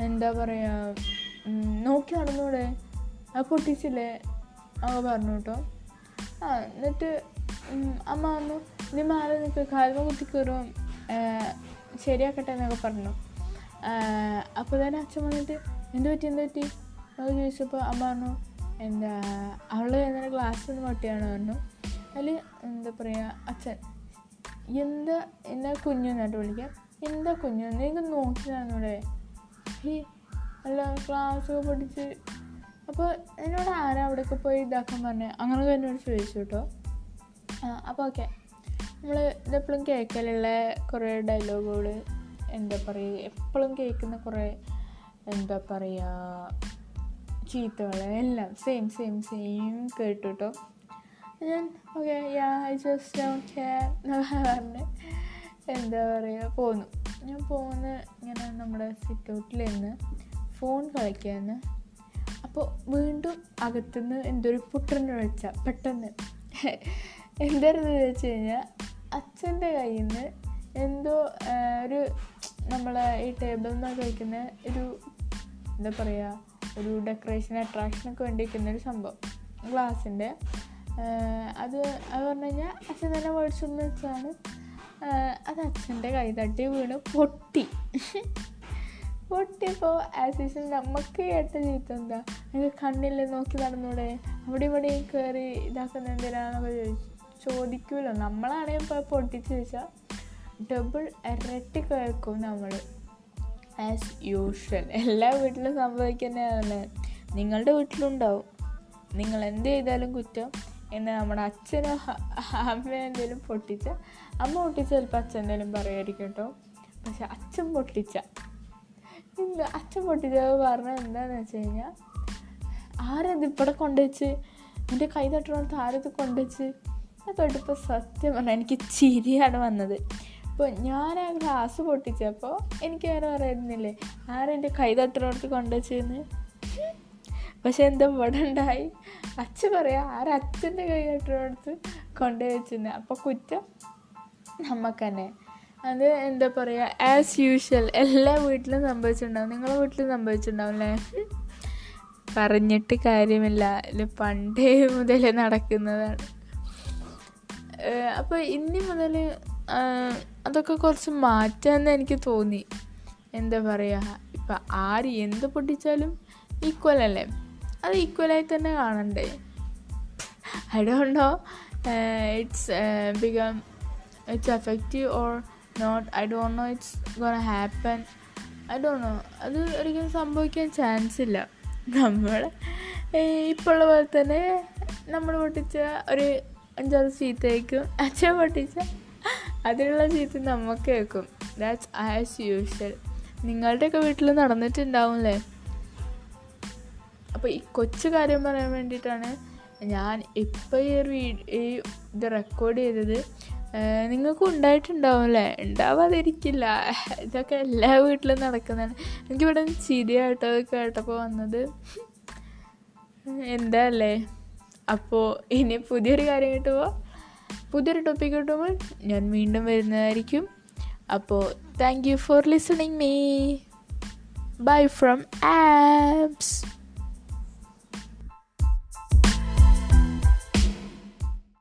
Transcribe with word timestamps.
എന്താ 0.00 0.30
പറയുക 0.32 0.94
നോക്കി 1.86 2.14
നടന്നൂടെ? 2.14 2.64
ആ 3.36 3.40
പൊട്ടിച്ചില്ലേ? 3.40 4.10
അവ 4.84 4.94
പറഞ്ഞു 5.00 5.32
കേട്ടോ. 5.32 5.56
ആ 6.44 6.48
എന്നിട്ട് 6.74 7.10
അമ്മ 8.08 8.24
വന്നു. 8.36 8.56
നീ 8.94 9.02
മാറി 9.02 9.36
നിൽക്കുക 9.38 9.66
കാൽമ 9.72 10.02
കുത്തിക്കയറും 10.02 10.66
ശരിയാക്കട്ടെ 12.04 12.50
എന്നൊക്കെ 12.52 12.78
പറഞ്ഞു. 12.84 13.12
അപ്പോൾ 14.58 14.76
തന്നെ 14.86 14.98
അച്ഛൻ 14.98 15.24
വന്നിട്ട് 15.24 15.56
എന്ത് 15.94 16.08
പറ്റി? 16.08 16.26
എന്ത് 16.26 16.42
പറ്റി? 16.42 16.64
അത് 17.20 17.28
ചോദിച്ചപ്പോൾ 17.28 17.80
അമ്മ 17.90 18.02
പറഞ്ഞു 18.08 18.32
എന്താ 18.80 19.12
അവൾ 19.72 19.96
എന്നൊരു 19.96 20.32
ക്ലാസ്സിൽ 20.32 20.72
നിന്ന് 20.72 20.88
പൊട്ടിയാണ് 20.88 21.32
പറഞ്ഞു. 21.32 21.52
അതിൽ 22.12 22.40
എന്താ 22.62 22.90
പറയുക 22.90 23.34
അച്ഛൻ 23.48 23.76
എന്താ 24.78 25.26
എന്നെ 25.46 25.74
കുഞ്ഞു? 25.74 26.10
എന്നിട്ട് 26.10 26.36
വിളിക്കാം. 26.36 26.70
എന്താ 27.04 27.32
കുഞ്ഞു? 27.32 27.66
നിനക്ക് 27.66 28.12
നോക്കി 28.12 28.50
നടന്നൂടെ 28.50 29.02
ഈ 29.84 30.04
അല്ല 30.64 30.94
ക്ലാസ് 31.08 31.52
ഒക്കെ 31.52 31.68
പഠിച്ച് 31.68 32.16
അപ്പോൾ 32.88 33.16
എന്നോട് 33.38 33.70
ആരാ 33.70 34.04
അവിടെയൊക്കെ 34.04 34.34
പോയി 34.34 34.60
ഇതാക്കാൻ 34.60 35.02
പറഞ്ഞത് 35.02 35.34
അങ്ങനെ 35.40 35.72
എന്നോട് 35.72 36.06
ചോദിച്ചു 36.06 36.38
കേട്ടോ 36.38 36.68
അപ്പോൾ 37.88 38.02
ഓക്കെ. 38.02 38.26
നമ്മൾ 39.00 39.18
ഇതെപ്പോഴും 39.46 39.86
കേൾക്കലുള്ള 39.88 40.48
കുറേ 40.92 41.20
ഡയലോഗുകൾ 41.20 42.02
എന്താ 42.50 42.76
പറയുക 42.88 43.16
എപ്പോഴും 43.16 43.78
കേൾക്കുന്ന 43.78 44.16
കുറേ 44.16 44.56
എന്താ 45.28 45.60
പറയുക 45.70 46.04
ചീത്തകൾ 47.48 48.02
എല്ലാം 48.02 48.54
സെയിം 48.54 48.88
സെയിം 48.88 49.22
സെയിം 49.22 49.88
കേട്ടു 50.00 50.26
കേട്ടോ 50.26 50.52
ഞാൻ 51.42 51.64
okay 51.98 52.16
yeah 52.36 52.50
I 52.66 52.76
just 52.76 53.18
don't 53.18 53.46
care 53.56 53.82
പറഞ്ഞ് 54.44 54.84
എന്താ 55.70 56.18
പറയുക 56.18 56.48
പോന്നു. 56.56 56.86
ഞാൻ 57.24 57.40
പോകുന്ന 57.48 57.86
ഇങ്ങനെ 58.20 58.50
നമ്മുടെ 58.50 58.92
സിറ്റൗട്ടിൽ 58.92 59.64
നിന്ന് 59.64 59.92
ഫോൺ 60.54 60.88
കളിക്കാന്ന്. 60.88 61.56
അപ്പോൾ 62.44 62.90
വീണ്ടും 62.90 63.42
അകത്തുനിന്ന് 63.62 64.16
എന്തൊരു 64.16 64.60
പുട്ടറിന് 64.72 65.12
വെച്ച 65.12 65.46
പെട്ടെന്ന്. 65.46 66.10
എന്തായിരുന്നു 67.40 67.90
വെച്ച് 67.90 68.26
കഴിഞ്ഞാൽ 68.26 68.62
അച്ഛന്റെ 69.14 69.70
കയ്യിൽ 69.72 70.06
നിന്ന് 70.06 70.26
എന്തോ 70.78 71.16
ഒരു 71.84 72.00
നമ്മളെ 72.72 73.06
ഈ 73.22 73.34
ടേബിളിൽ 73.42 73.74
നിന്നൊക്കെ 73.74 74.02
കഴിക്കുന്ന 74.02 74.36
ഒരു 74.70 74.84
എന്താ 75.76 75.90
പറയുക 75.98 76.55
ഒരു 76.78 76.98
ഡെക്കറേഷൻ 77.06 77.58
അട്രാക്ഷനൊക്കെ 77.58 78.24
വേണ്ടി 78.24 78.44
വയ്ക്കുന്ന 78.44 78.70
ഒരു 78.70 78.78
സംഭവം. 78.78 79.18
ഗ്ലാസിന്റെ 79.70 80.28
അത് 81.58 81.78
അത് 82.12 82.24
പറഞ്ഞു 82.24 82.44
കഴിഞ്ഞാൽ 82.44 82.72
അച്ഛൻ 82.90 83.18
തന്നെ 83.18 83.30
മേടിച്ചെന്ന് 83.30 83.82
വെച്ചാണ് 83.82 84.30
അത് 85.48 85.60
അച്ഛന്റെ 85.60 86.10
കൈ 86.10 86.32
തട്ടി 86.32 86.66
വീണ് 86.66 86.96
പൊട്ടി. 87.16 87.64
പൊട്ടിയപ്പോൾ 89.28 90.02
ആസ് 90.18 90.40
യൂഷ്വൽ 90.40 90.70
നമുക്ക് 90.70 91.22
കേട്ട 91.22 91.58
ജീവിതം 91.58 91.96
എന്താ? 91.96 92.18
നിങ്ങൾക്ക് 92.54 92.76
കണ്ണിൽ 92.84 93.24
നോക്കി 93.30 93.56
നടന്നൂടെ? 93.62 94.18
അവിടെ 94.46 94.64
ഇവിടെയും 94.64 95.04
കയറി 95.14 95.46
ഇതാക്കുന്ന 95.68 96.08
എന്തിനാണെന്നൊക്കെ 96.08 96.84
ചോദിച്ചു 96.84 97.50
ചോദിക്കുമല്ലോ 97.50 98.12
നമ്മളാണെങ്കിൽ 98.12 98.82
ഇപ്പോൾ 98.82 99.00
പൊട്ടിച്ച് 99.00 99.50
ചോദിച്ചാൽ 99.50 99.88
ഡബിൾ 100.72 101.12
ഇരട്ടി 101.26 101.80
കേൾക്കും 101.80 102.40
നമ്മൾ 102.40 102.72
ആസ് 103.80 104.12
യൂഷ്വൽ 104.22 104.90
എല്ലാ 104.90 105.30
വീട്ടിലും 105.30 105.74
സംഭവിക്കുന്നതാണ്. 105.74 106.90
നിങ്ങളുടെ 107.36 107.72
വീട്ടിലുണ്ടാവും. 107.72 108.44
നിങ്ങൾ 109.14 109.44
എന്ത് 109.44 109.68
ചെയ്താലും 109.68 110.12
കുറ്റം. 110.12 110.50
എന്ന് 110.94 111.12
നമ്മുടെ 111.12 111.42
അച്ഛനോ 111.42 111.98
അമ്മയോ 112.56 113.02
എന്തെങ്കിലും 113.02 113.38
പൊട്ടിച്ച 113.38 113.88
അമ്മ 114.40 114.62
പൊട്ടിച്ച 114.62 114.90
ചിലപ്പോൾ 114.90 115.16
അച്ഛൻ 115.16 115.40
എന്തെങ്കിലും 115.40 115.72
പറയുമായിരിക്കും 115.72 116.24
കേട്ടോ. 116.24 116.48
പക്ഷെ 117.08 117.24
അച്ഛൻ 117.24 117.74
പൊട്ടിച്ച. 117.74 118.18
ഇന്ന് 119.38 119.64
അച്ഛൻ 119.64 120.06
പൊട്ടിച്ചത് 120.06 120.56
പറഞ്ഞത് 120.56 120.98
എന്താണെന്ന് 120.98 121.40
വെച്ച് 121.40 121.56
കഴിഞ്ഞാൽ 121.56 121.92
ആരത് 123.00 123.44
ഇവിടെ 123.44 123.72
കൊണ്ടുവച്ച്? 123.72 124.24
എന്റെ 124.92 125.08
കൈ 125.16 125.28
തട്ടണോടത്ത് 125.28 125.74
ആരത് 125.74 126.08
കൊണ്ടുവച്ച്? 126.08 126.62
അത് 126.62 127.34
തൊട്ടിപ്പോൾ 127.38 127.74
സത്യം 127.74 128.34
പറഞ്ഞാൽ 128.34 128.52
എനിക്ക് 128.52 128.78
ചിരിയാണ് 128.98 129.56
വന്നത്. 129.56 130.25
അപ്പോൾ 130.56 130.68
ഞാൻ 130.68 131.18
ആ 131.20 131.32
ഗ്ലാസ് 131.32 131.82
പൊട്ടിച്ചപ്പോൾ 131.82 132.84
എനിക്ക് 132.84 133.06
വേറെ 133.06 133.30
പറയുന്നില്ലേ 133.30 133.96
ആരെന്റെ 134.30 134.68
കൈ 134.78 134.94
തട്ടണോടത്ത് 134.94 135.46
കൊണ്ടുവച്ചെന്ന്? 135.46 136.20
പക്ഷെ 137.64 137.84
എന്താ 137.84 138.06
ഇവിടെ 138.06 138.38
ഉണ്ടായി. 138.38 138.90
അച്ഛൻ 139.38 139.70
പറയാ 139.74 140.02
ആരച്ഛന്റെ 140.02 140.86
കൈ 140.86 141.02
തട്ടിനോടത്ത് 141.06 141.72
കൊണ്ടുപോയി 142.18 142.58
വെച്ചെന്ന് 142.58 142.90
അപ്പോൾ 142.90 143.14
കുറ്റം 143.14 143.62
നമുക്ക് 144.60 145.04
തന്നെ 145.06 145.32
അത് 145.84 146.04
എന്താ 146.04 146.48
പറയുക 146.58 146.88
ആസ് 147.02 147.40
യൂഷ്വൽ 147.40 147.90
എല്ലാ 147.94 148.34
വീട്ടിലും 148.34 148.88
സംഭവിച്ചിട്ടുണ്ടാവും. 148.88 149.50
നിങ്ങളുടെ 149.50 149.78
വീട്ടിലും 149.78 150.08
സംഭവിച്ചിട്ടുണ്ടാവും 150.08 150.72
അല്ലേ 150.72 151.24
പറഞ്ഞിട്ട് 152.36 152.94
കാര്യമില്ല. 153.06 153.82
ഇത് 153.86 154.04
പണ്ടേ 154.20 154.86
മുതൽ 154.86 155.30
നടക്കുന്നതാണ്. 155.30 156.26
അപ്പോൾ 158.16 158.38
ഇനി 158.38 158.78
മുതൽ 158.78 159.36
അതൊക്കെ 160.46 160.74
കുറച്ച് 160.74 161.10
മാറ്റാമെന്ന് 161.10 161.90
എനിക്ക് 161.90 162.18
തോന്നി. 162.26 162.66
എന്താ 163.34 163.58
പറയുക 163.58 164.20
ഇപ്പം 164.34 164.58
ആര് 164.72 165.06
എന്ത് 165.06 165.46
പൊട്ടിച്ചാലും 165.46 166.18
ഈക്വൽ 166.64 167.02
അല്ലേ? 167.02 167.24
അത് 167.84 167.94
ഈക്വലായി 167.94 168.44
തന്നെ 168.54 168.74
കാണണ്ടേ? 168.74 169.38
I 170.76 170.84
don't 170.84 171.18
know 171.18 171.44
it's 172.38 172.70
become 173.20 173.62
it's 174.28 174.50
effective 174.50 175.08
or 175.08 175.42
not 175.80 176.16
I 176.16 176.26
don't 176.26 176.58
know 176.58 176.66
it's 176.66 177.20
gonna 177.20 177.34
happen 177.34 178.04
I 178.72 178.78
don't 178.78 179.06
know 179.06 179.20
അത് 179.40 179.58
ഒരിക്കലും 179.76 180.10
സംഭവിക്കാൻ 180.10 180.70
ചാൻസ് 180.70 181.22
ഇല്ല. 181.22 181.48
നമ്മൾ 181.88 182.50
ഇപ്പോൾ 183.48 183.70
ഉള്ള 183.70 183.84
പോലെ 183.84 184.20
തന്നെ 184.20 184.68
നമ്മൾ 185.08 185.40
പൊട്ടിച്ച 185.40 185.78
ഒരു 186.10 186.40
അഞ്ചാറ് 186.78 187.08
സീറ്റേക്കും 187.08 187.84
അച്ഛൻ 188.00 188.36
പൊട്ടിച്ച 188.38 188.78
അതിനുള്ള 189.66 190.06
ചീത്ത 190.14 190.38
നമുക്ക് 190.50 190.86
കേൾക്കും. 190.88 191.26
ദാറ്റ്സ് 191.58 191.90
ആസ് 192.04 192.40
യൂഷ്വൽ 192.50 192.94
നിങ്ങളുടെയൊക്കെ 193.44 193.98
വീട്ടിൽ 193.98 194.28
നടന്നിട്ടുണ്ടാവുമല്ലേ 194.40 195.36
അപ്പോൾ 197.34 197.48
ഈ 197.48 197.58
കൊച്ചു 197.72 198.08
കാര്യം 198.08 198.44
പറയാൻ 198.44 198.70
വേണ്ടിയിട്ടാണ് 198.72 199.30
ഞാൻ 199.84 200.22
ഇപ്പോൾ 200.42 200.80
ഈ 200.86 200.90
ഒരു 201.00 201.12
ഈ 201.58 201.64
ഇത് 202.14 202.26
റെക്കോർഡ് 202.32 202.78
ചെയ്തത്. 202.78 203.18
നിങ്ങൾക്കും 204.10 204.46
ഉണ്ടായിട്ടുണ്ടാവും 204.48 205.22
അല്ലേ 205.22 205.46
ഉണ്ടാവാതിരിക്കില്ല. 205.60 206.66
ഇതൊക്കെ 207.24 207.56
എല്ലാ 207.64 207.90
വീട്ടിലും 208.04 208.38
നടക്കുന്നതാണ്. 208.40 208.94
എനിക്കിവിടെ 209.28 209.64
ചിരിയായിട്ടോ 209.86 210.50
കേട്ടപ്പോൾ 210.72 211.16
വന്നത്. 211.24 211.60
എന്താ 213.56 213.82
അല്ലേ? 213.90 214.12
അപ്പോൾ 214.94 215.26
ഇനി 215.58 215.76
പുതിയൊരു 215.90 216.24
കാര്യം 216.28 216.50
കിട്ടുമ്പോൾ 216.54 216.90
പുതിയൊരു 217.72 218.00
ടോപ്പിക് 218.00 218.32
കിട്ടുമ്പോൾ 218.32 218.78
ഞാൻ 219.04 219.30
വീണ്ടും 219.30 219.64
വരുന്നതായിരിക്കും. 219.64 220.48
അപ്പോൾ 221.12 221.42
thank 221.80 222.08
you 222.08 222.16
for 222.16 222.48
listening 222.48 222.96
me 222.96 223.12
bye 224.60 224.86
from 224.86 225.24
Apps 225.44 226.54